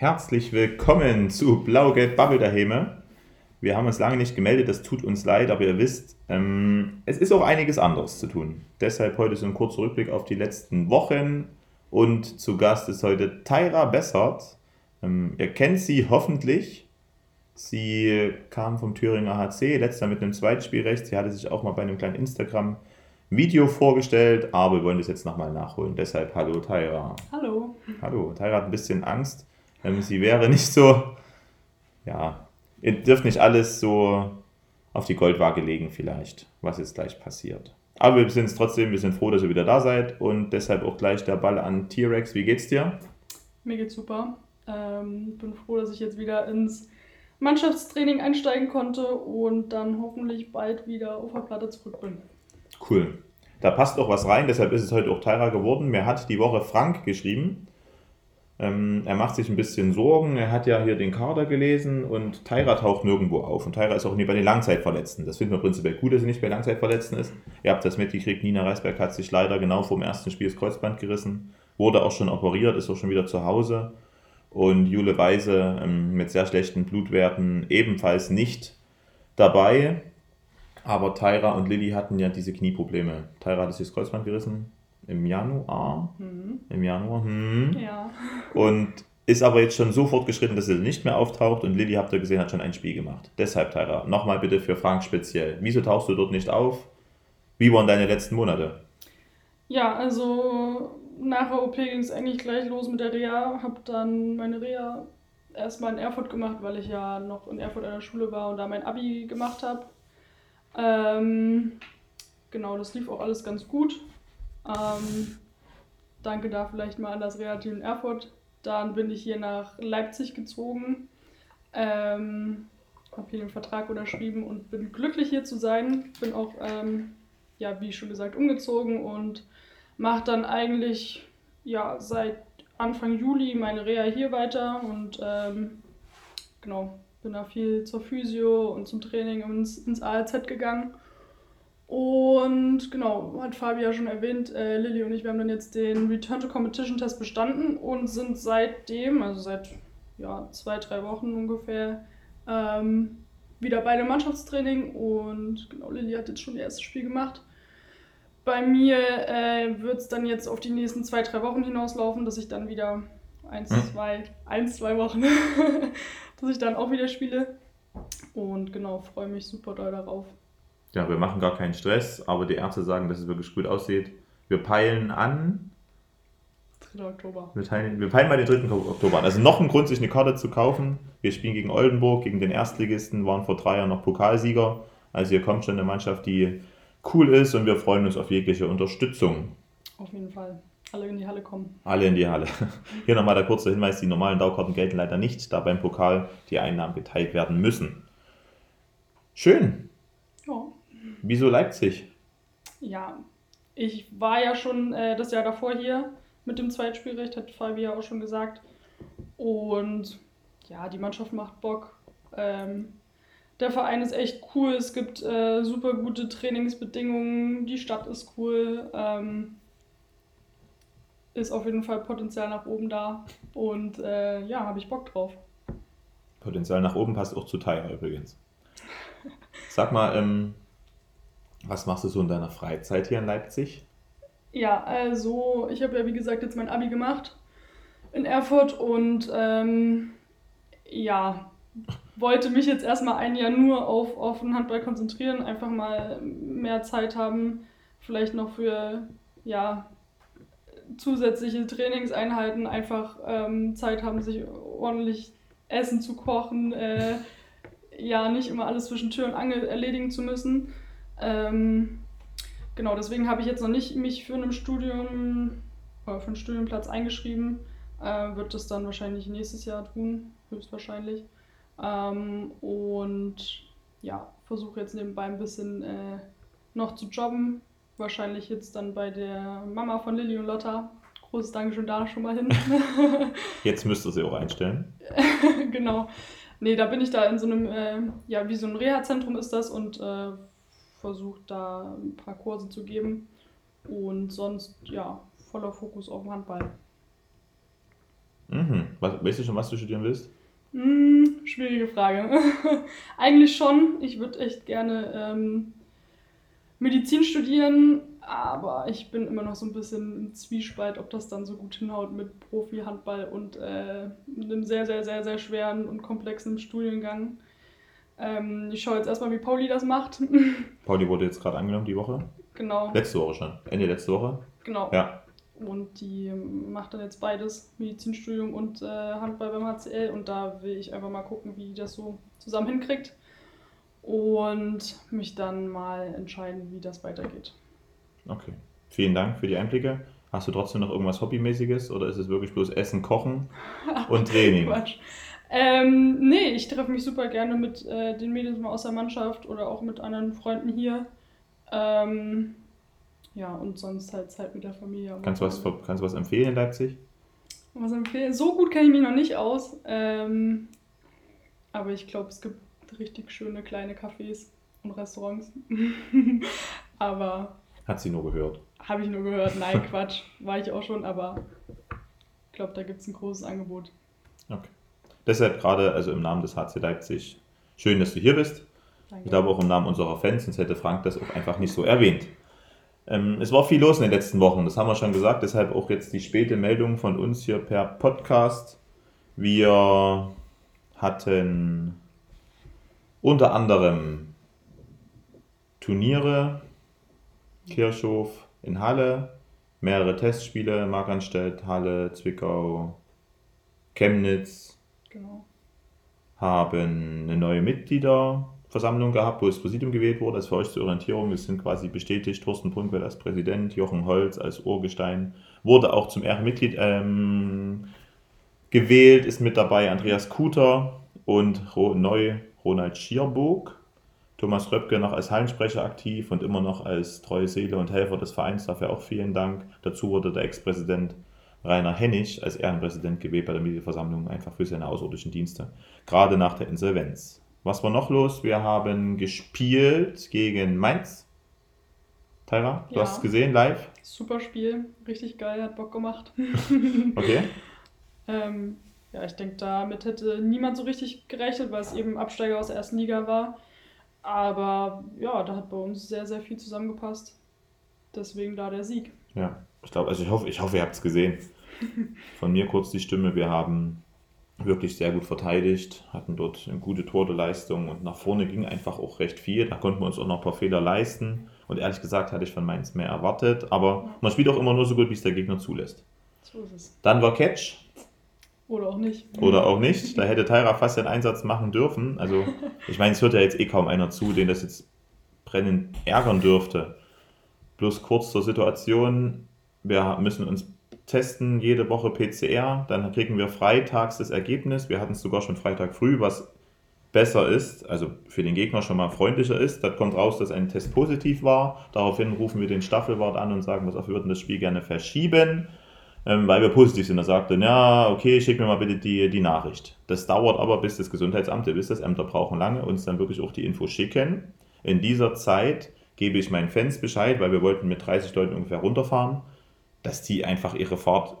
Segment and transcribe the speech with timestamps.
[0.00, 3.02] Herzlich willkommen zu Blau-Gelb Bubble der Häme.
[3.60, 7.18] Wir haben uns lange nicht gemeldet, das tut uns leid, aber ihr wisst, ähm, es
[7.18, 8.60] ist auch einiges anderes zu tun.
[8.80, 11.48] Deshalb heute so ein kurzer Rückblick auf die letzten Wochen
[11.90, 14.56] und zu Gast ist heute Tyra Bessert.
[15.02, 16.88] Ähm, ihr kennt sie hoffentlich.
[17.54, 21.08] Sie kam vom Thüringer HC, letzter mit einem Zweitspielrecht.
[21.08, 25.26] Sie hatte sich auch mal bei einem kleinen Instagram-Video vorgestellt, aber wir wollen das jetzt
[25.26, 25.96] nochmal nachholen.
[25.96, 27.16] Deshalb hallo Tyra.
[27.32, 27.74] Hallo.
[28.00, 29.48] Hallo, Tyra hat ein bisschen Angst.
[29.82, 31.14] Sie wäre nicht so,
[32.04, 32.48] ja,
[32.82, 34.30] ihr dürft nicht alles so
[34.92, 37.74] auf die Goldwaage legen vielleicht, was jetzt gleich passiert.
[37.98, 40.82] Aber wir sind es trotzdem, wir sind froh, dass ihr wieder da seid und deshalb
[40.84, 42.34] auch gleich der Ball an T-Rex.
[42.34, 42.98] Wie geht's dir?
[43.64, 44.36] Mir geht's super.
[44.66, 46.88] Ähm, bin froh, dass ich jetzt wieder ins
[47.40, 52.18] Mannschaftstraining einsteigen konnte und dann hoffentlich bald wieder auf der Platte zurück bin.
[52.88, 53.22] Cool.
[53.60, 55.88] Da passt auch was rein, deshalb ist es heute auch Tyra geworden.
[55.88, 57.67] Mir hat die Woche Frank geschrieben,
[58.60, 60.36] ähm, er macht sich ein bisschen Sorgen.
[60.36, 63.64] Er hat ja hier den Kader gelesen und Tyra taucht nirgendwo auf.
[63.66, 65.26] Und Tyra ist auch nie bei den Langzeitverletzten.
[65.26, 67.32] Das finden wir prinzipiell gut, dass sie nicht bei Langzeitverletzten ist.
[67.62, 70.56] Ihr habt das mitgekriegt, Nina Reisberg hat sich leider genau vor dem ersten Spiel das
[70.56, 71.54] Kreuzband gerissen.
[71.76, 73.92] Wurde auch schon operiert, ist auch schon wieder zu Hause.
[74.50, 78.74] Und Jule Weise ähm, mit sehr schlechten Blutwerten ebenfalls nicht
[79.36, 80.02] dabei.
[80.82, 83.28] Aber Tyra und Lilly hatten ja diese Knieprobleme.
[83.38, 84.72] Tyra hat sich das Kreuzband gerissen,
[85.08, 86.14] im Januar.
[86.18, 86.60] Mhm.
[86.68, 87.24] Im Januar.
[87.24, 87.76] Hm.
[87.78, 88.10] Ja.
[88.54, 88.92] Und
[89.26, 92.18] ist aber jetzt schon so fortgeschritten, dass sie nicht mehr auftaucht und Lilly, habt ihr
[92.18, 93.30] gesehen, hat schon ein Spiel gemacht.
[93.36, 95.58] Deshalb, Tyra, nochmal bitte für Frank speziell.
[95.60, 96.86] Wieso tauchst du dort nicht auf?
[97.58, 98.80] Wie waren deine letzten Monate?
[99.66, 103.60] Ja, also nach der OP ging es eigentlich gleich los mit der Reha.
[103.62, 105.06] Hab dann meine Reha
[105.52, 108.56] erstmal in Erfurt gemacht, weil ich ja noch in Erfurt an der Schule war und
[108.56, 109.86] da mein Abi gemacht habe.
[110.76, 111.72] Ähm,
[112.50, 114.00] genau, das lief auch alles ganz gut.
[114.68, 115.38] Ähm,
[116.22, 118.30] danke da vielleicht mal an das Reha-Team in Erfurt.
[118.62, 121.08] Dann bin ich hier nach Leipzig gezogen.
[121.72, 122.66] Ähm,
[123.16, 126.12] habe hier den Vertrag unterschrieben und bin glücklich hier zu sein.
[126.20, 127.14] Bin auch, ähm,
[127.58, 129.44] ja, wie schon gesagt, umgezogen und
[129.96, 131.26] mache dann eigentlich
[131.64, 132.42] ja, seit
[132.78, 135.82] Anfang Juli meine Reha hier weiter und ähm,
[136.60, 140.94] genau, bin da viel zur Physio und zum Training ins, ins ALZ gegangen
[141.88, 145.74] und genau, hat Fabi ja schon erwähnt, äh, Lilly und ich, wir haben dann jetzt
[145.74, 149.70] den Return to Competition Test bestanden und sind seitdem, also seit
[150.18, 152.04] ja, zwei, drei Wochen ungefähr,
[152.46, 153.24] ähm,
[153.58, 157.42] wieder bei dem Mannschaftstraining und genau, Lilly hat jetzt schon ihr erstes Spiel gemacht.
[158.44, 162.36] Bei mir äh, wird es dann jetzt auf die nächsten zwei, drei Wochen hinauslaufen, dass
[162.36, 163.02] ich dann wieder
[163.50, 163.82] eins, hm.
[163.92, 165.22] zwei, eins, zwei Wochen,
[166.40, 167.58] dass ich dann auch wieder spiele.
[168.34, 170.26] Und genau, freue mich super doll darauf
[170.98, 174.10] ja, wir machen gar keinen Stress, aber die Ärzte sagen, dass es wirklich gut aussieht.
[174.48, 175.70] Wir peilen an.
[176.96, 177.04] 3.
[177.04, 177.50] Oktober.
[177.54, 178.70] Wir, teilen, wir peilen mal den 3.
[178.72, 179.24] Oktober an.
[179.24, 180.98] Also noch ein Grund, sich eine Karte zu kaufen.
[181.20, 184.84] Wir spielen gegen Oldenburg, gegen den Erstligisten, waren vor drei Jahren noch Pokalsieger.
[185.12, 186.62] Also hier kommt schon eine Mannschaft, die
[187.14, 189.52] cool ist und wir freuen uns auf jegliche Unterstützung.
[189.98, 190.60] Auf jeden Fall.
[190.90, 191.78] Alle in die Halle kommen.
[191.84, 192.46] Alle in die Halle.
[193.06, 196.58] Hier nochmal der kurze Hinweis, die normalen Daukarten gelten leider nicht, da beim Pokal die
[196.58, 198.02] Einnahmen geteilt werden müssen.
[199.34, 199.87] Schön.
[201.22, 202.10] Wieso Leipzig?
[202.80, 203.18] Ja,
[203.74, 206.12] ich war ja schon äh, das Jahr davor hier
[206.44, 208.60] mit dem Zweitspielrecht, hat Fabi ja auch schon gesagt.
[209.36, 210.18] Und
[210.68, 211.96] ja, die Mannschaft macht Bock.
[212.36, 212.92] Ähm,
[213.60, 218.90] der Verein ist echt cool, es gibt äh, super gute Trainingsbedingungen, die Stadt ist cool.
[218.92, 219.56] Ähm,
[221.34, 223.24] ist auf jeden Fall Potenzial nach oben da.
[223.54, 225.32] Und äh, ja, habe ich Bock drauf.
[226.40, 228.36] Potenzial nach oben passt auch zu Tyra übrigens.
[229.68, 230.54] Sag mal, ähm,
[231.68, 233.84] was machst du so in deiner Freizeit hier in Leipzig?
[234.52, 237.36] Ja, also ich habe ja wie gesagt jetzt mein Abi gemacht
[238.12, 240.10] in Erfurt und ähm,
[240.88, 241.50] ja,
[242.16, 246.82] wollte mich jetzt erstmal ein Jahr nur auf, auf den Handball konzentrieren, einfach mal mehr
[246.82, 247.66] Zeit haben,
[248.00, 249.06] vielleicht noch für
[249.44, 249.90] ja,
[250.96, 255.32] zusätzliche Trainingseinheiten, einfach ähm, Zeit haben, sich ordentlich
[255.68, 257.16] Essen zu kochen, äh,
[257.98, 260.72] ja, nicht immer alles zwischen Tür und Angel erledigen zu müssen.
[261.20, 262.00] Ähm,
[262.74, 265.62] genau, deswegen habe ich jetzt noch nicht mich für ein Studium
[266.06, 267.60] oder für einen Studienplatz eingeschrieben.
[268.02, 271.24] Äh, wird das dann wahrscheinlich nächstes Jahr tun, höchstwahrscheinlich.
[271.82, 273.62] Ähm, und
[274.02, 276.18] ja, versuche jetzt nebenbei ein bisschen äh,
[276.74, 277.60] noch zu jobben.
[277.96, 280.90] Wahrscheinlich jetzt dann bei der Mama von Lilly und Lotta.
[281.30, 282.48] Großes Dankeschön da schon mal hin.
[283.64, 284.94] jetzt müsst ihr sie auch einstellen.
[285.72, 286.08] genau.
[286.60, 289.52] Nee, da bin ich da in so einem, äh, ja, wie so ein Reha-Zentrum ist
[289.52, 290.30] das und äh,
[291.00, 293.28] versucht da ein paar Kurse zu geben.
[293.88, 296.70] Und sonst, ja, voller Fokus auf dem Handball.
[298.48, 298.88] Mhm.
[299.00, 300.30] Was, weißt du schon, was du studieren willst?
[300.72, 302.30] Hm, schwierige Frage.
[303.16, 304.02] Eigentlich schon.
[304.02, 305.72] Ich würde echt gerne ähm,
[306.78, 311.46] Medizin studieren, aber ich bin immer noch so ein bisschen im Zwiespalt, ob das dann
[311.46, 314.10] so gut hinhaut mit Profi-Handball und äh,
[314.40, 317.38] einem sehr, sehr, sehr, sehr schweren und komplexen Studiengang.
[318.20, 320.20] Ähm, ich schaue jetzt erstmal, wie Pauli das macht.
[320.84, 322.24] Pauli wurde jetzt gerade angenommen die Woche.
[322.54, 323.52] genau, Letzte Woche schon.
[323.70, 324.38] Ende letzte Woche.
[324.64, 324.90] genau.
[324.92, 325.22] Ja.
[325.54, 330.10] Und die macht dann jetzt beides, Medizinstudium und äh, Handball beim HCL.
[330.10, 333.16] Und da will ich einfach mal gucken, wie die das so zusammen hinkriegt.
[334.02, 337.54] Und mich dann mal entscheiden, wie das weitergeht.
[338.26, 338.52] Okay.
[338.88, 340.00] Vielen Dank für die Einblicke.
[340.32, 343.48] Hast du trotzdem noch irgendwas Hobbymäßiges oder ist es wirklich bloß Essen, Kochen
[344.08, 344.66] und Training?
[344.66, 344.96] Quatsch.
[345.50, 349.46] Ähm, nee, ich treffe mich super gerne mit äh, den Mädels mal aus der Mannschaft
[349.48, 351.06] oder auch mit anderen Freunden hier.
[351.72, 352.54] Ähm,
[353.34, 355.14] ja, und sonst halt Zeit mit der Familie.
[355.14, 356.96] am Kannst du was, kannst du was empfehlen in Leipzig?
[357.74, 358.34] Was empfehlen?
[358.34, 359.76] So gut kenne ich mich noch nicht aus.
[359.84, 360.68] Ähm,
[361.72, 362.58] aber ich glaube, es gibt
[362.98, 364.46] richtig schöne kleine Cafés
[364.82, 365.52] und Restaurants.
[366.98, 367.56] aber
[367.86, 368.60] Hat sie nur gehört.
[368.80, 369.56] habe ich nur gehört.
[369.58, 370.22] Nein, Quatsch.
[370.40, 371.44] War ich auch schon, aber
[371.90, 373.92] ich glaube, da gibt es ein großes Angebot.
[374.48, 374.68] Okay.
[375.28, 377.38] Deshalb gerade, also im Namen des HC Leipzig,
[377.76, 378.66] schön, dass du hier bist.
[379.10, 379.24] Danke.
[379.24, 381.84] Ich glaube auch im Namen unserer Fans, sonst hätte Frank das auch einfach nicht so
[381.84, 382.26] erwähnt.
[383.06, 385.74] Ähm, es war viel los in den letzten Wochen, das haben wir schon gesagt, deshalb
[385.74, 388.80] auch jetzt die späte Meldung von uns hier per Podcast.
[389.36, 390.30] Wir
[390.96, 392.00] hatten
[393.20, 394.34] unter anderem
[395.80, 396.62] Turniere,
[397.68, 399.38] Kirchhof in Halle,
[399.82, 402.98] mehrere Testspiele, Markranstädt, Halle, Zwickau,
[403.94, 404.77] Chemnitz,
[405.10, 405.44] Genau.
[406.36, 410.36] haben eine neue Mitgliederversammlung gehabt, wo das Präsidium gewählt wurde.
[410.36, 414.38] Also für euch zur Orientierung, es sind quasi bestätigt, Thorsten Brunkwell als Präsident, Jochen Holz
[414.38, 415.34] als Urgestein,
[415.64, 417.88] wurde auch zum Ehrenmitglied ähm,
[418.70, 423.78] gewählt, ist mit dabei Andreas Kuter und neu Ronald Schierburg.
[424.36, 428.30] Thomas Röpke noch als Hallensprecher aktiv und immer noch als treue Seele und Helfer des
[428.30, 428.66] Vereins.
[428.66, 429.66] Dafür auch vielen Dank.
[429.82, 431.16] Dazu wurde der Ex-Präsident
[431.64, 435.72] Rainer Hennig als Ehrenpräsident gewählt bei der Mitgliederversammlung, einfach für seine außerirdischen Dienste,
[436.06, 437.42] gerade nach der Insolvenz.
[437.64, 438.44] Was war noch los?
[438.44, 441.26] Wir haben gespielt gegen Mainz.
[442.46, 443.02] Tyra, du Ja.
[443.02, 443.90] hast es gesehen live?
[444.02, 446.32] Super Spiel, richtig geil, hat Bock gemacht.
[447.16, 447.42] Okay.
[448.26, 448.76] ähm,
[449.12, 452.76] ja, ich denke, damit hätte niemand so richtig gerechnet, weil es eben Absteiger aus der
[452.76, 453.58] ersten Liga war.
[454.22, 457.37] Aber ja, da hat bei uns sehr, sehr viel zusammengepasst.
[458.18, 459.12] Deswegen da der Sieg.
[459.34, 461.38] Ja, ich glaube, also ich hoffe, ich hoffe, ihr habt es gesehen.
[462.40, 463.36] Von mir kurz die Stimme.
[463.36, 464.02] Wir haben
[464.58, 469.20] wirklich sehr gut verteidigt, hatten dort eine gute Torleistung und nach vorne ging einfach auch
[469.20, 469.68] recht viel.
[469.68, 471.46] Da konnten wir uns auch noch ein paar Fehler leisten.
[471.68, 473.70] Und ehrlich gesagt hatte ich von Mainz mehr erwartet.
[473.70, 476.04] Aber man spielt auch immer nur so gut, wie es der Gegner zulässt.
[476.42, 476.98] So ist es.
[477.02, 477.76] Dann war Catch
[478.66, 479.26] Oder auch nicht.
[479.40, 480.18] oder auch nicht.
[480.18, 482.18] Da hätte Tyra fast den Einsatz machen dürfen.
[482.18, 482.44] Also
[482.88, 484.88] ich meine, es hört ja jetzt eh kaum einer zu, den das jetzt
[485.44, 486.96] brennend ärgern dürfte.
[487.78, 489.48] Bloß kurz zur Situation.
[489.82, 490.72] Wir müssen uns
[491.06, 492.84] testen, jede Woche PCR.
[492.88, 494.88] Dann kriegen wir freitags das Ergebnis.
[494.88, 496.52] Wir hatten es sogar schon Freitag früh, was
[497.12, 499.82] besser ist, also für den Gegner schon mal freundlicher ist.
[499.82, 501.88] Da kommt raus, dass ein Test positiv war.
[501.92, 504.82] Daraufhin rufen wir den Staffelwart an und sagen, was auf, wir würden das Spiel gerne
[504.82, 505.68] verschieben,
[506.26, 507.16] ähm, weil wir positiv sind.
[507.16, 509.96] Er sagte, ja, okay, schick mir mal bitte die, die Nachricht.
[510.06, 513.52] Das dauert aber, bis das Gesundheitsamt, wisst das, Ämter brauchen lange, uns dann wirklich auch
[513.52, 514.52] die Info schicken.
[514.82, 518.78] In dieser Zeit gebe ich meinen Fans Bescheid, weil wir wollten mit 30 Leuten ungefähr
[518.78, 519.40] runterfahren,
[520.02, 521.36] dass die einfach ihre Fahrt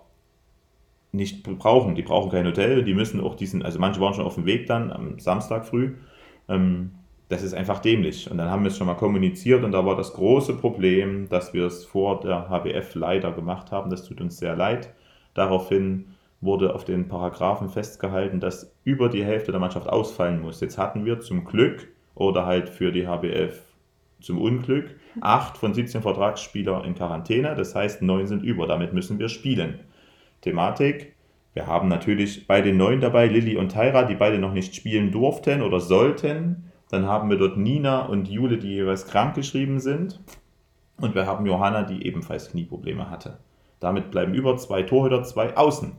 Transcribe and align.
nicht 1.10 1.42
brauchen. 1.42 1.96
Die 1.96 2.02
brauchen 2.02 2.30
kein 2.30 2.46
Hotel, 2.46 2.84
die 2.84 2.94
müssen 2.94 3.20
auch 3.20 3.34
diesen, 3.34 3.64
also 3.64 3.80
manche 3.80 4.00
waren 4.00 4.14
schon 4.14 4.24
auf 4.24 4.36
dem 4.36 4.46
Weg 4.46 4.66
dann 4.66 4.92
am 4.92 5.18
Samstag 5.18 5.66
früh. 5.66 5.94
Ähm, 6.48 6.92
das 7.28 7.42
ist 7.42 7.54
einfach 7.54 7.80
dämlich. 7.80 8.30
Und 8.30 8.38
dann 8.38 8.50
haben 8.50 8.62
wir 8.62 8.68
es 8.68 8.78
schon 8.78 8.86
mal 8.86 8.94
kommuniziert 8.94 9.64
und 9.64 9.72
da 9.72 9.84
war 9.84 9.96
das 9.96 10.12
große 10.12 10.54
Problem, 10.54 11.28
dass 11.28 11.52
wir 11.52 11.66
es 11.66 11.84
vor 11.84 12.20
der 12.20 12.48
HBF 12.48 12.94
leider 12.94 13.32
gemacht 13.32 13.72
haben. 13.72 13.90
Das 13.90 14.04
tut 14.04 14.20
uns 14.20 14.38
sehr 14.38 14.54
leid. 14.54 14.94
Daraufhin 15.34 16.14
wurde 16.40 16.72
auf 16.72 16.84
den 16.84 17.08
Paragraphen 17.08 17.68
festgehalten, 17.68 18.38
dass 18.38 18.72
über 18.84 19.08
die 19.08 19.24
Hälfte 19.24 19.50
der 19.50 19.60
Mannschaft 19.60 19.88
ausfallen 19.88 20.40
muss. 20.40 20.60
Jetzt 20.60 20.78
hatten 20.78 21.04
wir 21.04 21.18
zum 21.18 21.44
Glück 21.44 21.88
oder 22.14 22.46
halt 22.46 22.68
für 22.68 22.92
die 22.92 23.08
HBF 23.08 23.67
zum 24.20 24.40
Unglück 24.40 24.96
acht 25.20 25.56
von 25.56 25.74
17 25.74 26.02
Vertragsspieler 26.02 26.84
in 26.84 26.94
Quarantäne. 26.94 27.54
Das 27.54 27.74
heißt, 27.74 28.02
neun 28.02 28.26
sind 28.26 28.42
über. 28.42 28.66
Damit 28.66 28.92
müssen 28.92 29.18
wir 29.18 29.28
spielen. 29.28 29.80
Thematik. 30.40 31.14
Wir 31.54 31.66
haben 31.66 31.88
natürlich 31.88 32.46
bei 32.46 32.60
den 32.60 32.76
Neuen 32.76 33.00
dabei 33.00 33.26
Lilly 33.26 33.56
und 33.56 33.72
Tyra, 33.72 34.04
die 34.04 34.14
beide 34.14 34.38
noch 34.38 34.52
nicht 34.52 34.76
spielen 34.76 35.10
durften 35.10 35.62
oder 35.62 35.80
sollten. 35.80 36.70
Dann 36.90 37.06
haben 37.06 37.30
wir 37.30 37.36
dort 37.36 37.56
Nina 37.56 38.06
und 38.06 38.28
Jule, 38.28 38.58
die 38.58 38.68
jeweils 38.68 39.06
krank 39.06 39.34
geschrieben 39.34 39.80
sind. 39.80 40.20
Und 41.00 41.14
wir 41.14 41.26
haben 41.26 41.46
Johanna, 41.46 41.82
die 41.82 42.06
ebenfalls 42.06 42.50
Knieprobleme 42.50 43.10
hatte. 43.10 43.38
Damit 43.80 44.10
bleiben 44.10 44.34
über 44.34 44.56
zwei 44.56 44.82
Torhüter, 44.82 45.22
zwei 45.22 45.56
Außen. 45.56 45.92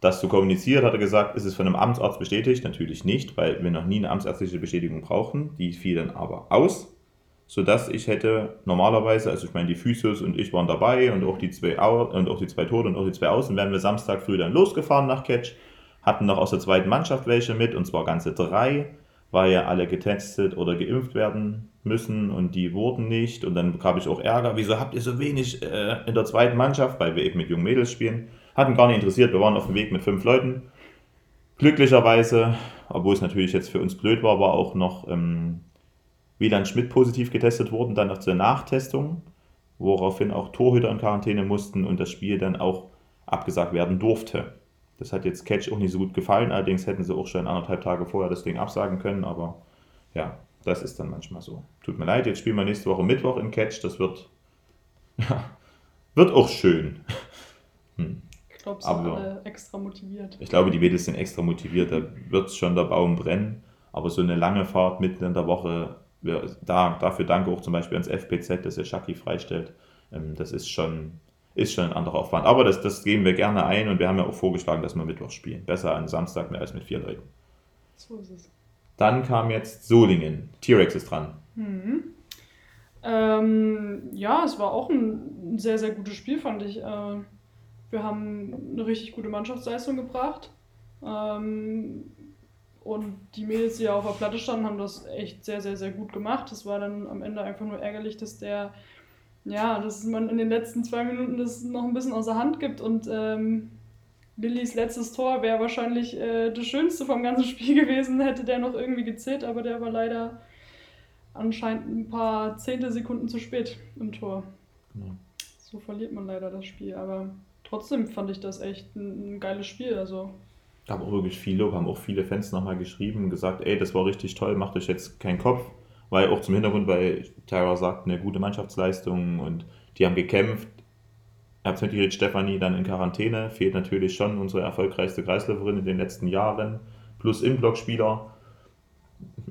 Das 0.00 0.20
zu 0.20 0.28
kommuniziert, 0.28 0.82
hat 0.82 0.94
er 0.94 0.98
gesagt, 0.98 1.36
ist 1.36 1.44
es 1.44 1.54
von 1.54 1.66
einem 1.66 1.76
Amtsarzt 1.76 2.18
bestätigt? 2.18 2.64
Natürlich 2.64 3.04
nicht, 3.04 3.36
weil 3.36 3.62
wir 3.62 3.70
noch 3.70 3.84
nie 3.84 3.98
eine 3.98 4.10
amtsärztliche 4.10 4.58
Bestätigung 4.58 5.02
brauchen. 5.02 5.56
Die 5.58 5.72
fiel 5.72 5.96
dann 5.96 6.10
aber 6.10 6.46
aus 6.50 6.94
sodass 7.50 7.88
ich 7.88 8.06
hätte 8.06 8.60
normalerweise, 8.64 9.28
also 9.28 9.48
ich 9.48 9.54
meine, 9.54 9.66
die 9.66 9.74
Physios 9.74 10.22
und 10.22 10.38
ich 10.38 10.52
waren 10.52 10.68
dabei 10.68 11.12
und 11.12 11.24
auch 11.24 11.36
die 11.36 11.50
zwei 11.50 11.76
und 11.80 12.28
auch 12.28 12.38
die 12.38 12.46
zwei 12.46 12.64
Tode 12.64 12.90
und 12.90 12.94
auch 12.94 13.04
die 13.04 13.10
zwei 13.10 13.26
Außen, 13.26 13.56
wären 13.56 13.72
wir 13.72 13.80
Samstag 13.80 14.22
früh 14.22 14.38
dann 14.38 14.52
losgefahren 14.52 15.08
nach 15.08 15.24
Catch, 15.24 15.56
hatten 16.02 16.26
noch 16.26 16.38
aus 16.38 16.50
der 16.50 16.60
zweiten 16.60 16.88
Mannschaft 16.88 17.26
welche 17.26 17.54
mit, 17.54 17.74
und 17.74 17.86
zwar 17.86 18.04
ganze 18.04 18.34
drei, 18.34 18.90
weil 19.32 19.50
ja 19.50 19.64
alle 19.64 19.88
getestet 19.88 20.56
oder 20.56 20.76
geimpft 20.76 21.16
werden 21.16 21.70
müssen 21.82 22.30
und 22.30 22.54
die 22.54 22.72
wurden 22.72 23.08
nicht. 23.08 23.44
Und 23.44 23.56
dann 23.56 23.80
gab 23.80 23.98
ich 23.98 24.06
auch 24.06 24.20
Ärger, 24.20 24.54
wieso 24.54 24.78
habt 24.78 24.94
ihr 24.94 25.00
so 25.00 25.18
wenig 25.18 25.60
äh, 25.60 26.06
in 26.06 26.14
der 26.14 26.26
zweiten 26.26 26.56
Mannschaft, 26.56 27.00
weil 27.00 27.16
wir 27.16 27.24
eben 27.24 27.38
mit 27.38 27.50
jungen 27.50 27.64
Mädels 27.64 27.90
spielen, 27.90 28.28
Hat 28.60 28.68
ihn 28.68 28.76
gar 28.76 28.88
nicht 28.88 28.96
interessiert. 28.96 29.32
Wir 29.32 29.40
waren 29.40 29.56
auf 29.56 29.68
dem 29.68 29.74
Weg 29.74 29.90
mit 29.90 30.02
fünf 30.02 30.22
Leuten. 30.22 30.64
Glücklicherweise, 31.56 32.58
obwohl 32.90 33.14
es 33.14 33.22
natürlich 33.22 33.54
jetzt 33.54 33.70
für 33.70 33.80
uns 33.80 33.96
blöd 33.96 34.22
war, 34.22 34.38
war 34.38 34.52
auch 34.52 34.74
noch 34.74 35.08
ähm, 35.08 35.60
Wieland 36.38 36.68
Schmidt 36.68 36.90
positiv 36.90 37.30
getestet 37.30 37.72
worden, 37.72 37.94
dann 37.94 38.08
noch 38.08 38.18
zur 38.18 38.34
Nachtestung, 38.34 39.22
woraufhin 39.78 40.30
auch 40.30 40.52
Torhüter 40.52 40.90
in 40.90 40.98
Quarantäne 40.98 41.42
mussten 41.42 41.86
und 41.86 41.98
das 41.98 42.10
Spiel 42.10 42.36
dann 42.36 42.56
auch 42.56 42.88
abgesagt 43.24 43.72
werden 43.72 43.98
durfte. 43.98 44.52
Das 44.98 45.14
hat 45.14 45.24
jetzt 45.24 45.46
Catch 45.46 45.72
auch 45.72 45.78
nicht 45.78 45.92
so 45.92 45.98
gut 45.98 46.12
gefallen, 46.12 46.52
allerdings 46.52 46.86
hätten 46.86 47.02
sie 47.02 47.14
auch 47.14 47.28
schon 47.28 47.46
anderthalb 47.46 47.80
Tage 47.80 48.04
vorher 48.04 48.28
das 48.28 48.42
Ding 48.42 48.58
absagen 48.58 48.98
können, 48.98 49.24
aber 49.24 49.62
ja, 50.12 50.36
das 50.64 50.82
ist 50.82 51.00
dann 51.00 51.08
manchmal 51.08 51.40
so. 51.40 51.64
Tut 51.82 51.98
mir 51.98 52.04
leid, 52.04 52.26
jetzt 52.26 52.40
spielen 52.40 52.56
wir 52.56 52.66
nächste 52.66 52.90
Woche 52.90 53.04
Mittwoch 53.04 53.38
in 53.38 53.50
Catch, 53.52 53.82
das 53.82 53.98
wird, 53.98 54.28
ja, 55.16 55.44
wird 56.14 56.30
auch 56.30 56.50
schön. 56.50 57.00
Hm. 57.96 58.22
Ich 58.60 58.64
glaube, 58.64 58.82
sind 58.82 58.90
aber, 58.90 59.16
alle 59.16 59.40
extra 59.44 59.78
motiviert. 59.78 60.36
Ich 60.38 60.50
glaube, 60.50 60.70
die 60.70 60.78
Mädels 60.78 61.06
sind 61.06 61.14
extra 61.14 61.40
motiviert, 61.40 61.90
da 61.90 62.02
wird 62.28 62.52
schon 62.52 62.74
der 62.74 62.84
Baum 62.84 63.16
brennen, 63.16 63.62
aber 63.90 64.10
so 64.10 64.20
eine 64.20 64.34
lange 64.34 64.66
Fahrt 64.66 65.00
mitten 65.00 65.24
in 65.24 65.32
der 65.32 65.46
Woche, 65.46 65.96
da, 66.20 66.98
dafür 67.00 67.24
danke 67.24 67.50
auch 67.50 67.62
zum 67.62 67.72
Beispiel 67.72 67.96
ans 67.96 68.08
FPZ, 68.08 68.62
dass 68.62 68.76
er 68.76 68.84
Shaki 68.84 69.14
freistellt. 69.14 69.72
Ähm, 70.12 70.34
das 70.34 70.52
ist 70.52 70.68
schon, 70.68 71.12
ist 71.54 71.72
schon 71.72 71.86
ein 71.86 71.94
anderer 71.94 72.18
Aufwand. 72.18 72.44
Aber 72.44 72.62
das, 72.64 72.82
das 72.82 73.02
geben 73.02 73.24
wir 73.24 73.32
gerne 73.32 73.64
ein 73.64 73.88
und 73.88 73.98
wir 73.98 74.06
haben 74.06 74.18
ja 74.18 74.26
auch 74.26 74.34
vorgeschlagen, 74.34 74.82
dass 74.82 74.94
wir 74.94 75.06
Mittwoch 75.06 75.30
spielen. 75.30 75.64
Besser 75.64 75.94
an 75.94 76.06
Samstag 76.06 76.50
mehr 76.50 76.60
als 76.60 76.74
mit 76.74 76.84
vier 76.84 76.98
Leuten. 76.98 77.22
So 77.96 78.18
ist 78.18 78.30
es. 78.30 78.50
Dann 78.98 79.22
kam 79.22 79.50
jetzt 79.50 79.88
Solingen. 79.88 80.50
T-Rex 80.60 80.96
ist 80.96 81.10
dran. 81.10 81.38
Mhm. 81.54 82.04
Ähm, 83.02 84.10
ja, 84.12 84.44
es 84.44 84.58
war 84.58 84.70
auch 84.70 84.90
ein 84.90 85.58
sehr, 85.58 85.78
sehr 85.78 85.92
gutes 85.92 86.12
Spiel, 86.12 86.38
fand 86.38 86.62
ich. 86.62 86.82
Äh, 86.82 87.20
wir 87.90 88.02
haben 88.02 88.72
eine 88.72 88.86
richtig 88.86 89.12
gute 89.12 89.28
Mannschaftsleistung 89.28 89.96
gebracht. 89.96 90.50
Ähm, 91.04 92.04
und 92.82 93.18
die 93.36 93.44
Mädels, 93.44 93.76
die 93.76 93.84
ja 93.84 93.94
auf 93.94 94.06
der 94.06 94.12
Platte 94.12 94.38
standen, 94.38 94.64
haben 94.64 94.78
das 94.78 95.06
echt 95.06 95.44
sehr, 95.44 95.60
sehr, 95.60 95.76
sehr 95.76 95.90
gut 95.90 96.12
gemacht. 96.12 96.50
Es 96.50 96.64
war 96.64 96.78
dann 96.78 97.06
am 97.06 97.22
Ende 97.22 97.42
einfach 97.42 97.66
nur 97.66 97.78
ärgerlich, 97.78 98.16
dass 98.16 98.38
der, 98.38 98.72
ja, 99.44 99.80
dass 99.80 100.04
man 100.04 100.28
in 100.28 100.38
den 100.38 100.48
letzten 100.48 100.82
zwei 100.82 101.04
Minuten 101.04 101.36
das 101.36 101.62
noch 101.62 101.84
ein 101.84 101.94
bisschen 101.94 102.12
außer 102.12 102.36
Hand 102.36 102.58
gibt 102.58 102.80
und 102.80 103.08
ähm, 103.10 103.70
Lillys 104.36 104.74
letztes 104.74 105.12
Tor 105.12 105.42
wäre 105.42 105.60
wahrscheinlich 105.60 106.18
äh, 106.18 106.50
das 106.50 106.64
Schönste 106.64 107.04
vom 107.04 107.22
ganzen 107.22 107.44
Spiel 107.44 107.74
gewesen, 107.84 108.20
hätte 108.20 108.44
der 108.44 108.58
noch 108.58 108.74
irgendwie 108.74 109.04
gezählt, 109.04 109.44
aber 109.44 109.62
der 109.62 109.80
war 109.80 109.90
leider 109.90 110.40
anscheinend 111.34 111.88
ein 111.88 112.10
paar 112.10 112.56
Zehntelsekunden 112.56 113.28
zu 113.28 113.38
spät 113.38 113.78
im 113.96 114.12
Tor. 114.12 114.44
Genau. 114.94 115.14
So 115.58 115.78
verliert 115.78 116.12
man 116.12 116.26
leider 116.26 116.50
das 116.50 116.64
Spiel, 116.64 116.94
aber 116.94 117.30
trotzdem 117.70 118.08
fand 118.08 118.30
ich 118.30 118.40
das 118.40 118.60
echt 118.60 118.94
ein, 118.96 119.36
ein 119.36 119.40
geiles 119.40 119.66
Spiel. 119.66 119.96
Also 119.96 120.30
gab 120.86 121.00
auch 121.00 121.12
wirklich 121.12 121.38
viel 121.38 121.56
Lob, 121.56 121.72
haben 121.72 121.86
auch 121.86 121.96
viele 121.96 122.24
Fans 122.24 122.52
nochmal 122.52 122.76
geschrieben 122.76 123.24
und 123.24 123.30
gesagt, 123.30 123.64
ey, 123.64 123.78
das 123.78 123.94
war 123.94 124.04
richtig 124.04 124.34
toll, 124.34 124.56
macht 124.56 124.76
euch 124.76 124.88
jetzt 124.88 125.20
keinen 125.20 125.38
Kopf. 125.38 125.62
Weil 126.10 126.28
auch 126.28 126.40
zum 126.40 126.54
Hintergrund, 126.54 126.88
weil 126.88 127.24
Tyra 127.46 127.76
sagt, 127.76 128.06
eine 128.06 128.18
gute 128.18 128.40
Mannschaftsleistung 128.40 129.38
und 129.38 129.64
die 129.96 130.04
haben 130.04 130.16
gekämpft. 130.16 130.66
Habt 131.62 131.80
mitgekriegt, 131.82 132.14
Stefanie 132.14 132.58
dann 132.58 132.74
in 132.74 132.84
Quarantäne, 132.84 133.50
fehlt 133.50 133.74
natürlich 133.74 134.16
schon 134.16 134.38
unsere 134.38 134.62
erfolgreichste 134.62 135.22
Kreisläuferin 135.22 135.78
in 135.78 135.84
den 135.84 135.98
letzten 135.98 136.26
Jahren, 136.26 136.80
plus 137.20 137.42
Inblock-Spieler. 137.42 138.34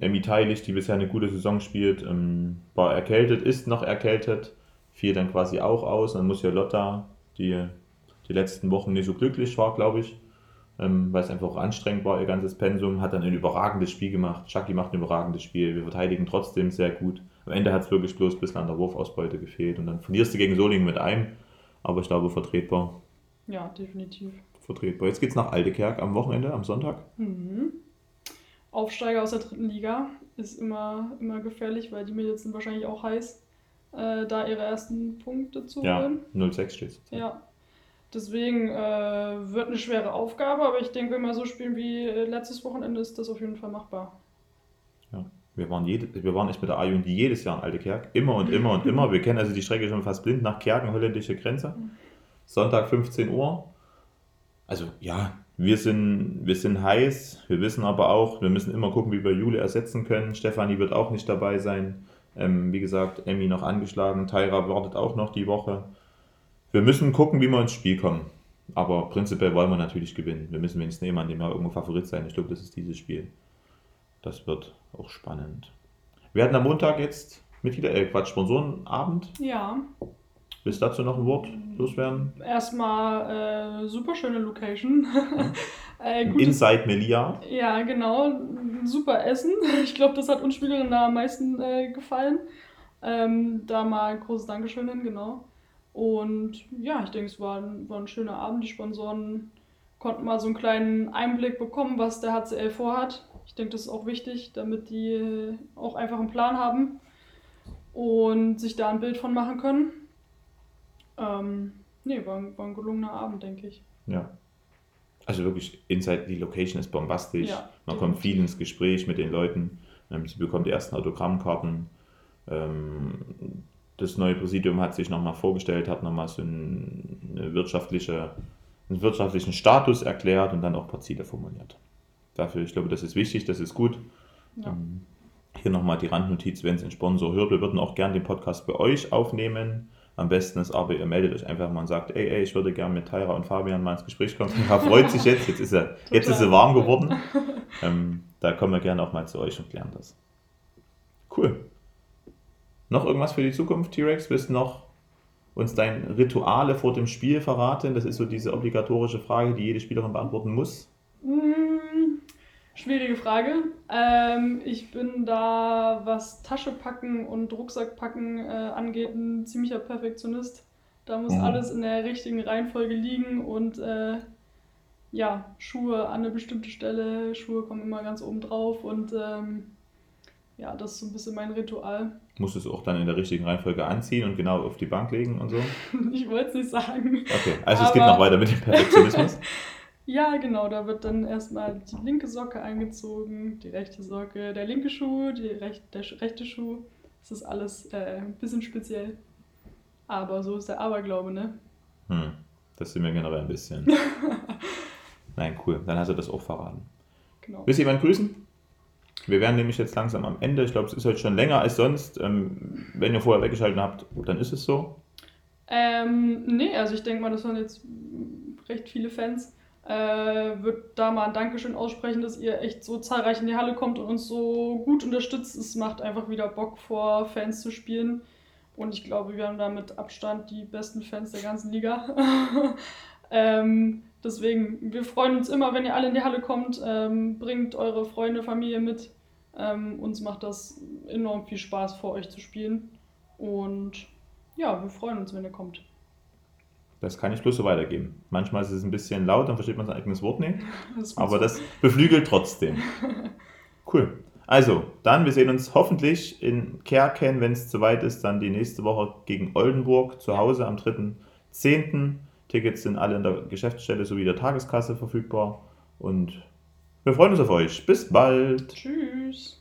Emmy 0.01 0.21
Teilig, 0.21 0.63
die 0.63 0.73
bisher 0.73 0.95
eine 0.95 1.07
gute 1.07 1.29
Saison 1.29 1.61
spielt, 1.61 2.01
ähm, 2.01 2.57
war 2.75 2.93
erkältet, 2.93 3.43
ist 3.43 3.67
noch 3.67 3.83
erkältet, 3.83 4.53
fiel 4.91 5.13
dann 5.13 5.31
quasi 5.31 5.61
auch 5.61 5.83
aus. 5.83 6.13
Dann 6.13 6.27
muss 6.27 6.41
ja 6.41 6.49
Lotta, 6.49 7.07
die 7.37 7.69
die 8.29 8.33
letzten 8.33 8.71
Wochen 8.71 8.93
nicht 8.93 9.05
so 9.05 9.13
glücklich 9.13 9.57
war, 9.57 9.75
glaube 9.75 9.99
ich, 9.99 10.19
ähm, 10.79 11.11
weil 11.11 11.23
es 11.23 11.29
einfach 11.29 11.47
auch 11.47 11.57
anstrengend 11.57 12.05
war, 12.05 12.21
ihr 12.21 12.27
ganzes 12.27 12.55
Pensum, 12.55 13.01
hat 13.01 13.13
dann 13.13 13.23
ein 13.23 13.33
überragendes 13.33 13.91
Spiel 13.91 14.11
gemacht. 14.11 14.47
Chucky 14.47 14.73
macht 14.73 14.93
ein 14.93 14.97
überragendes 14.97 15.43
Spiel, 15.43 15.75
wir 15.75 15.83
verteidigen 15.83 16.25
trotzdem 16.25 16.71
sehr 16.71 16.91
gut. 16.91 17.21
Am 17.45 17.53
Ende 17.53 17.73
hat 17.73 17.83
es 17.83 17.91
wirklich 17.91 18.15
bloß 18.15 18.35
ein 18.35 18.39
bisschen 18.39 18.61
an 18.61 18.67
der 18.67 18.77
Wurfausbeute 18.77 19.39
gefehlt 19.39 19.79
und 19.79 19.87
dann 19.87 19.99
verlierst 19.99 20.33
du 20.33 20.37
gegen 20.37 20.55
Solingen 20.55 20.85
mit 20.85 20.97
einem, 20.97 21.27
aber 21.83 22.01
ich 22.01 22.07
glaube 22.07 22.29
vertretbar. 22.29 23.01
Ja, 23.47 23.67
definitiv. 23.69 24.31
Vertretbar. 24.61 25.07
Jetzt 25.07 25.19
geht 25.19 25.31
es 25.31 25.35
nach 25.35 25.51
Altekerk 25.51 25.99
am 25.99 26.13
Wochenende, 26.13 26.53
am 26.53 26.63
Sonntag. 26.63 27.03
Mhm. 27.17 27.73
Aufsteiger 28.71 29.23
aus 29.23 29.31
der 29.31 29.39
dritten 29.39 29.67
Liga 29.67 30.11
ist 30.37 30.59
immer, 30.59 31.17
immer 31.19 31.39
gefährlich, 31.39 31.91
weil 31.91 32.05
die 32.05 32.13
Mädels 32.13 32.43
sind 32.43 32.53
wahrscheinlich 32.53 32.85
auch 32.85 33.01
heiß, 33.01 33.43
äh, 33.93 34.27
da 34.27 34.47
ihre 34.47 34.61
ersten 34.61 35.17
Punkte 35.17 35.65
zu 35.65 35.81
holen. 35.81 36.19
Ja, 36.33 36.39
0-6 36.39 36.69
steht 36.69 36.89
es. 36.89 37.01
Ja, 37.09 37.41
Deswegen 38.13 38.69
äh, 38.69 39.53
wird 39.53 39.67
eine 39.67 39.77
schwere 39.77 40.13
Aufgabe, 40.13 40.63
aber 40.63 40.79
ich 40.79 40.91
denke, 40.91 41.13
wenn 41.13 41.21
wir 41.21 41.33
so 41.33 41.45
spielen 41.45 41.75
wie 41.75 42.07
äh, 42.07 42.25
letztes 42.25 42.63
Wochenende, 42.65 42.99
ist 42.99 43.19
das 43.19 43.29
auf 43.29 43.39
jeden 43.39 43.55
Fall 43.55 43.69
machbar. 43.69 44.19
Ja, 45.11 45.25
wir 45.55 45.69
waren, 45.69 45.85
jede, 45.85 46.23
wir 46.23 46.33
waren 46.33 46.49
echt 46.49 46.61
mit 46.61 46.69
der 46.69 46.79
A-Jugend 46.79 47.05
jedes 47.05 47.43
Jahr 47.43 47.57
in 47.57 47.63
Alte 47.63 47.77
Kerk. 47.77 48.09
Immer 48.13 48.35
und 48.35 48.49
immer 48.49 48.71
und 48.71 48.85
immer. 48.87 49.11
Wir 49.11 49.21
kennen 49.21 49.37
also 49.37 49.53
die 49.53 49.61
Strecke 49.61 49.87
schon 49.87 50.01
fast 50.01 50.23
blind 50.23 50.41
nach 50.41 50.57
Kerken, 50.57 50.91
holländische 50.91 51.35
Grenze. 51.35 51.75
Sonntag 52.45 52.89
15 52.89 53.29
Uhr. 53.29 53.65
Also 54.65 54.85
ja, 54.99 55.37
wir 55.57 55.77
sind, 55.77 56.41
wir 56.45 56.55
sind 56.55 56.81
heiß. 56.81 57.43
Wir 57.47 57.61
wissen 57.61 57.83
aber 57.83 58.09
auch, 58.09 58.41
wir 58.41 58.49
müssen 58.49 58.73
immer 58.73 58.91
gucken, 58.91 59.11
wie 59.11 59.23
wir 59.23 59.33
Jule 59.33 59.59
ersetzen 59.59 60.05
können. 60.05 60.33
Stefanie 60.33 60.79
wird 60.79 60.93
auch 60.93 61.11
nicht 61.11 61.29
dabei 61.29 61.59
sein. 61.59 62.05
Ähm, 62.35 62.71
wie 62.71 62.79
gesagt, 62.79 63.27
Emmy 63.27 63.47
noch 63.47 63.61
angeschlagen. 63.61 64.25
Tyra 64.25 64.67
wartet 64.67 64.95
auch 64.95 65.15
noch 65.15 65.31
die 65.31 65.45
Woche. 65.45 65.83
Wir 66.71 66.81
müssen 66.81 67.11
gucken, 67.13 67.41
wie 67.41 67.47
wir 67.47 67.61
ins 67.61 67.73
Spiel 67.73 67.97
kommen. 67.97 68.27
Aber 68.75 69.09
prinzipiell 69.09 69.55
wollen 69.55 69.71
wir 69.71 69.77
natürlich 69.77 70.13
gewinnen. 70.13 70.47
Wir 70.51 70.59
müssen 70.59 70.79
wenigstens 70.79 71.05
jemanden, 71.05 71.31
dem 71.31 71.39
wir 71.39 71.49
irgendwo 71.49 71.71
Favorit 71.71 72.05
sein. 72.05 72.25
Ich 72.27 72.35
glaube, 72.35 72.49
das 72.49 72.61
ist 72.61 72.75
dieses 72.75 72.97
Spiel. 72.97 73.27
Das 74.21 74.45
wird 74.45 74.75
auch 74.93 75.09
spannend. 75.09 75.71
Wir 76.33 76.43
hatten 76.43 76.55
am 76.55 76.63
Montag 76.63 76.99
jetzt 76.99 77.43
Mitglieder, 77.63 77.93
äh, 77.95 78.05
Quatsch, 78.05 78.27
Sponsorenabend. 78.27 79.31
Ja. 79.39 79.79
Willst 80.63 80.81
du 80.81 80.85
dazu 80.85 81.01
noch 81.01 81.17
ein 81.17 81.25
Wort 81.25 81.47
loswerden? 81.77 82.33
Erstmal 82.45 83.85
äh, 83.85 83.87
super 83.87 84.13
schöne 84.13 84.37
Location. 84.37 85.07
äh, 86.03 86.25
Inside 86.25 86.83
Melia. 86.85 87.39
Ja, 87.49 87.81
genau. 87.81 88.31
Super 88.83 89.25
Essen. 89.25 89.53
Ich 89.83 89.95
glaube, 89.95 90.13
das 90.13 90.29
hat 90.29 90.43
uns 90.43 90.53
Spielerinnen 90.53 90.93
am 90.93 91.15
meisten 91.15 91.59
äh, 91.59 91.91
gefallen. 91.91 92.39
Ähm, 93.01 93.65
da 93.65 93.83
mal 93.83 94.19
großes 94.19 94.45
Dankeschön 94.45 94.87
hin, 94.87 95.03
genau. 95.03 95.45
Und 95.93 96.65
ja, 96.71 97.03
ich 97.03 97.09
denke, 97.09 97.27
es 97.27 97.39
war 97.39 97.57
ein, 97.61 97.89
war 97.89 97.99
ein 97.99 98.07
schöner 98.07 98.35
Abend. 98.35 98.63
Die 98.63 98.69
Sponsoren 98.69 99.51
konnten 99.97 100.23
mal 100.23 100.39
so 100.39 100.47
einen 100.47 100.55
kleinen 100.55 101.09
Einblick 101.09 101.59
bekommen, 101.59 101.97
was 101.97 102.21
der 102.21 102.33
HCL 102.33 102.69
vorhat. 102.69 103.27
Ich 103.45 103.55
denke, 103.55 103.71
das 103.71 103.81
ist 103.81 103.89
auch 103.89 104.05
wichtig, 104.05 104.53
damit 104.53 104.89
die 104.89 105.57
auch 105.75 105.95
einfach 105.95 106.19
einen 106.19 106.29
Plan 106.29 106.57
haben 106.57 106.99
und 107.93 108.59
sich 108.59 108.75
da 108.75 108.89
ein 108.89 108.99
Bild 108.99 109.17
von 109.17 109.33
machen 109.33 109.57
können. 109.57 109.91
Ähm, 111.17 111.73
nee, 112.05 112.25
war, 112.25 112.57
war 112.57 112.67
ein 112.67 112.75
gelungener 112.75 113.11
Abend, 113.11 113.43
denke 113.43 113.67
ich. 113.67 113.83
Ja. 114.07 114.29
Also 115.25 115.43
wirklich, 115.43 115.83
inside 115.87 116.25
die 116.27 116.37
Location 116.37 116.79
ist 116.79 116.91
bombastisch. 116.91 117.49
Ja, 117.49 117.69
Man 117.85 117.97
kommt 117.97 118.19
viel 118.19 118.39
ins 118.39 118.57
Gespräch 118.57 119.05
mit 119.05 119.17
den 119.17 119.31
Leuten. 119.31 119.79
Ähm, 120.09 120.27
sie 120.27 120.37
bekommt 120.37 120.65
die 120.65 120.71
ersten 120.71 120.95
Autogrammkarten. 120.95 121.87
Ähm, 122.47 123.63
das 124.01 124.17
neue 124.17 124.35
Präsidium 124.35 124.79
hat 124.79 124.95
sich 124.95 125.09
nochmal 125.09 125.33
vorgestellt, 125.33 125.87
hat 125.87 126.03
nochmal 126.03 126.27
so 126.27 126.41
eine 126.41 127.53
wirtschaftliche, 127.53 128.31
einen 128.89 129.01
wirtschaftlichen 129.01 129.53
Status 129.53 130.01
erklärt 130.01 130.53
und 130.53 130.61
dann 130.61 130.75
auch 130.75 130.83
ein 130.83 130.89
paar 130.89 131.01
Ziele 131.01 131.25
formuliert. 131.25 131.77
Dafür, 132.35 132.61
ich 132.61 132.73
glaube, 132.73 132.89
das 132.89 133.03
ist 133.03 133.15
wichtig, 133.15 133.45
das 133.45 133.59
ist 133.59 133.73
gut. 133.73 133.97
Ja. 134.55 134.69
Ähm, 134.69 135.01
hier 135.61 135.71
nochmal 135.71 135.97
die 135.97 136.07
Randnotiz, 136.07 136.63
wenn 136.63 136.75
es 136.75 136.83
ein 136.83 136.91
Sponsor 136.91 137.33
hört, 137.33 137.51
wir 137.51 137.61
würden 137.61 137.79
auch 137.79 137.95
gerne 137.95 138.13
den 138.13 138.23
Podcast 138.23 138.65
bei 138.67 138.75
euch 138.75 139.11
aufnehmen. 139.11 139.89
Am 140.15 140.29
besten 140.29 140.59
ist 140.59 140.71
aber, 140.71 140.93
ihr 140.95 141.05
meldet 141.05 141.33
euch 141.33 141.47
einfach 141.47 141.71
mal 141.71 141.81
und 141.81 141.87
sagt, 141.87 142.11
ey, 142.11 142.29
ey, 142.29 142.43
ich 142.43 142.53
würde 142.53 142.73
gerne 142.73 142.93
mit 142.93 143.07
Tyra 143.07 143.33
und 143.33 143.45
Fabian 143.45 143.81
mal 143.81 143.93
ins 143.93 144.05
Gespräch 144.05 144.37
kommen. 144.37 144.51
Tyra 144.53 144.79
freut 144.79 145.09
sich 145.11 145.23
jetzt, 145.23 145.47
jetzt 145.47 145.59
ist 145.59 145.71
er, 145.71 145.95
jetzt 146.11 146.29
ist 146.29 146.41
er 146.41 146.51
warm 146.51 146.73
geworden. 146.73 147.15
Ähm, 147.81 148.23
da 148.39 148.51
kommen 148.51 148.73
wir 148.73 148.79
gerne 148.79 149.01
auch 149.01 149.13
mal 149.13 149.27
zu 149.27 149.39
euch 149.39 149.57
und 149.59 149.69
klären 149.69 149.89
das. 149.95 150.15
Cool. 151.35 151.65
Noch 152.89 153.05
irgendwas 153.05 153.33
für 153.33 153.43
die 153.43 153.51
Zukunft, 153.51 153.91
T-Rex? 153.91 154.29
Willst 154.29 154.49
du 154.49 154.53
noch 154.53 154.83
uns 155.53 155.75
dein 155.75 156.05
Rituale 156.05 156.75
vor 156.75 156.93
dem 156.93 157.07
Spiel 157.07 157.41
verraten? 157.41 157.93
Das 157.93 158.05
ist 158.05 158.17
so 158.17 158.25
diese 158.25 158.53
obligatorische 158.53 159.19
Frage, 159.19 159.53
die 159.53 159.63
jede 159.63 159.79
Spielerin 159.79 160.13
beantworten 160.13 160.53
muss. 160.53 160.89
Hm, 161.21 162.19
schwierige 162.73 163.15
Frage. 163.15 163.63
Ähm, 163.89 164.61
ich 164.65 164.89
bin 164.91 165.25
da, 165.25 166.01
was 166.05 166.41
Tasche 166.41 166.71
packen 166.71 167.27
und 167.27 167.53
Rucksack 167.53 167.95
packen 167.95 168.39
äh, 168.39 168.49
angeht, 168.49 169.13
ein 169.13 169.45
ziemlicher 169.45 169.79
Perfektionist. 169.79 170.65
Da 171.05 171.19
muss 171.19 171.33
mhm. 171.33 171.41
alles 171.41 171.71
in 171.71 171.81
der 171.81 172.03
richtigen 172.03 172.39
Reihenfolge 172.39 172.93
liegen 172.93 173.45
und 173.45 173.79
äh, 173.79 174.17
ja, 175.11 175.55
Schuhe 175.57 176.07
an 176.07 176.21
eine 176.21 176.29
bestimmte 176.29 176.69
Stelle, 176.69 177.33
Schuhe 177.35 177.63
kommen 177.63 177.81
immer 177.81 178.03
ganz 178.03 178.21
oben 178.21 178.41
drauf 178.41 178.83
und 178.83 179.11
ähm, 179.13 179.71
ja, 180.59 180.75
das 180.75 180.91
ist 180.91 180.99
so 180.99 181.05
ein 181.05 181.13
bisschen 181.13 181.35
mein 181.35 181.51
Ritual. 181.51 182.19
Musst 182.37 182.55
du 182.55 182.59
es 182.59 182.67
auch 182.67 182.83
dann 182.83 182.99
in 182.99 183.05
der 183.05 183.15
richtigen 183.15 183.45
Reihenfolge 183.45 183.85
anziehen 183.85 184.29
und 184.29 184.35
genau 184.35 184.61
auf 184.61 184.75
die 184.75 184.85
Bank 184.85 185.11
legen 185.11 185.39
und 185.39 185.49
so? 185.49 185.57
Ich 186.11 186.29
wollte 186.29 186.49
es 186.49 186.55
nicht 186.55 186.69
sagen. 186.69 187.23
Okay, 187.23 187.55
also 187.65 187.83
es 187.85 187.93
geht 187.93 188.01
noch 188.01 188.19
weiter 188.19 188.37
mit 188.37 188.51
dem 188.51 188.59
Perfektionismus. 188.59 189.39
ja, 190.05 190.35
genau, 190.37 190.67
da 190.67 190.85
wird 190.85 191.05
dann 191.05 191.25
erstmal 191.25 191.81
die 191.89 191.95
linke 192.03 192.27
Socke 192.27 192.61
eingezogen, 192.61 193.59
die 193.59 193.69
rechte 193.69 194.03
Socke, 194.03 194.53
der 194.53 194.65
linke 194.65 194.89
Schuh, 194.89 195.31
die 195.31 195.47
recht, 195.47 195.83
der 195.93 196.03
rechte 196.21 196.45
Schuh. 196.45 196.83
Das 197.21 197.31
ist 197.31 197.43
alles 197.43 197.85
äh, 197.93 198.17
ein 198.17 198.33
bisschen 198.33 198.61
speziell. 198.61 199.17
Aber 200.07 200.43
so 200.43 200.57
ist 200.57 200.67
der 200.67 200.79
Aberglaube, 200.81 201.31
ne? 201.31 201.57
Hm, 202.09 202.31
das 202.75 202.91
sind 202.91 203.03
wir 203.03 203.11
generell 203.11 203.41
ein 203.41 203.47
bisschen. 203.47 203.87
Nein, 205.37 205.57
cool. 205.65 205.81
Dann 205.85 205.97
hast 205.97 206.09
du 206.09 206.13
das 206.13 206.29
auch 206.29 206.41
verraten. 206.41 206.81
Genau. 207.41 207.63
Willst 207.65 207.77
du 207.77 207.83
jemanden 207.83 208.01
grüßen? 208.01 208.47
Wir 209.29 209.41
werden 209.41 209.55
nämlich 209.55 209.77
jetzt 209.77 209.95
langsam 209.95 210.25
am 210.25 210.37
Ende. 210.39 210.63
Ich 210.63 210.71
glaube, 210.71 210.87
es 210.87 210.93
ist 210.93 211.05
heute 211.05 211.19
schon 211.19 211.35
länger 211.35 211.59
als 211.59 211.75
sonst. 211.75 212.19
Ähm, 212.19 212.87
wenn 212.93 213.13
ihr 213.13 213.21
vorher 213.21 213.41
weggeschaltet 213.43 213.79
habt, 213.79 214.05
dann 214.25 214.39
ist 214.39 214.51
es 214.51 214.63
so. 214.63 214.95
Ähm, 215.67 216.43
nee, 216.45 216.75
also 216.75 216.95
ich 216.95 217.03
denke 217.03 217.21
mal, 217.21 217.31
das 217.31 217.43
waren 217.43 217.55
jetzt 217.55 217.81
recht 218.67 218.89
viele 218.89 219.09
Fans. 219.09 219.55
Äh, 219.85 220.61
wird 220.61 220.97
da 220.99 221.11
mal 221.11 221.25
ein 221.25 221.33
Dankeschön 221.33 221.75
aussprechen, 221.75 222.21
dass 222.21 222.39
ihr 222.39 222.61
echt 222.61 222.83
so 222.83 222.99
zahlreich 222.99 223.41
in 223.41 223.47
die 223.47 223.55
Halle 223.55 223.73
kommt 223.73 223.97
und 223.97 224.05
uns 224.05 224.27
so 224.27 224.83
gut 224.85 225.03
unterstützt. 225.03 225.55
Es 225.55 225.75
macht 225.75 226.01
einfach 226.01 226.29
wieder 226.29 226.47
Bock, 226.47 226.77
vor 226.77 227.25
Fans 227.25 227.61
zu 227.61 227.71
spielen. 227.71 228.21
Und 228.75 228.93
ich 228.93 229.03
glaube, 229.03 229.35
wir 229.35 229.47
haben 229.47 229.57
da 229.57 229.69
mit 229.69 229.97
Abstand 229.97 230.51
die 230.51 230.63
besten 230.63 231.01
Fans 231.01 231.31
der 231.31 231.41
ganzen 231.41 231.71
Liga. 231.71 232.15
ähm, 233.31 234.03
deswegen, 234.23 234.93
wir 234.93 235.03
freuen 235.03 235.35
uns 235.37 235.49
immer, 235.49 235.73
wenn 235.73 235.85
ihr 235.85 235.95
alle 235.95 236.07
in 236.07 236.13
die 236.13 236.23
Halle 236.23 236.39
kommt. 236.39 236.81
Ähm, 236.83 237.39
bringt 237.39 237.75
eure 237.75 238.05
Freunde, 238.05 238.43
Familie 238.43 238.79
mit. 238.79 239.11
Ähm, 239.59 239.99
uns 239.99 240.21
macht 240.21 240.43
das 240.43 240.81
enorm 241.07 241.45
viel 241.45 241.57
Spaß, 241.57 241.97
vor 241.97 242.11
euch 242.11 242.29
zu 242.29 242.39
spielen. 242.39 242.89
Und 243.37 244.07
ja, 244.55 244.81
wir 244.81 244.89
freuen 244.89 245.17
uns, 245.17 245.33
wenn 245.33 245.43
ihr 245.43 245.51
kommt. 245.51 245.83
Das 247.01 247.17
kann 247.17 247.31
ich 247.31 247.41
bloß 247.41 247.57
so 247.57 247.63
weitergeben. 247.63 248.23
Manchmal 248.29 248.61
ist 248.63 248.71
es 248.71 248.83
ein 248.83 248.91
bisschen 248.91 249.25
laut, 249.25 249.47
dann 249.47 249.55
versteht 249.55 249.77
man 249.77 249.85
sein 249.85 249.95
eigenes 249.95 250.21
Wort 250.21 250.39
nicht. 250.39 250.59
Das 250.97 251.17
aber 251.17 251.37
so. 251.37 251.37
das 251.37 251.61
beflügelt 251.81 252.27
trotzdem. 252.27 252.77
Cool. 253.91 254.19
Also, 254.45 254.83
dann, 255.01 255.25
wir 255.25 255.31
sehen 255.31 255.49
uns 255.49 255.73
hoffentlich 255.73 256.43
in 256.43 256.83
Kerken, 256.83 257.41
wenn 257.41 257.53
es 257.53 257.71
soweit 257.71 258.03
ist, 258.03 258.23
dann 258.23 258.39
die 258.39 258.51
nächste 258.51 258.83
Woche 258.83 259.15
gegen 259.25 259.49
Oldenburg 259.55 260.21
zu 260.21 260.37
Hause 260.37 260.67
am 260.67 260.75
3.10. 260.75 262.17
Tickets 262.49 262.83
sind 262.83 262.97
alle 262.97 263.15
in 263.15 263.23
der 263.23 263.41
Geschäftsstelle 263.49 264.05
sowie 264.05 264.25
der 264.25 264.35
Tageskasse 264.35 264.95
verfügbar. 264.95 265.61
Und 265.97 266.43
wir 267.03 267.13
freuen 267.13 267.31
uns 267.31 267.39
auf 267.39 267.49
euch. 267.49 267.85
Bis 267.85 268.07
bald. 268.09 268.73
Tschüss. 268.73 269.58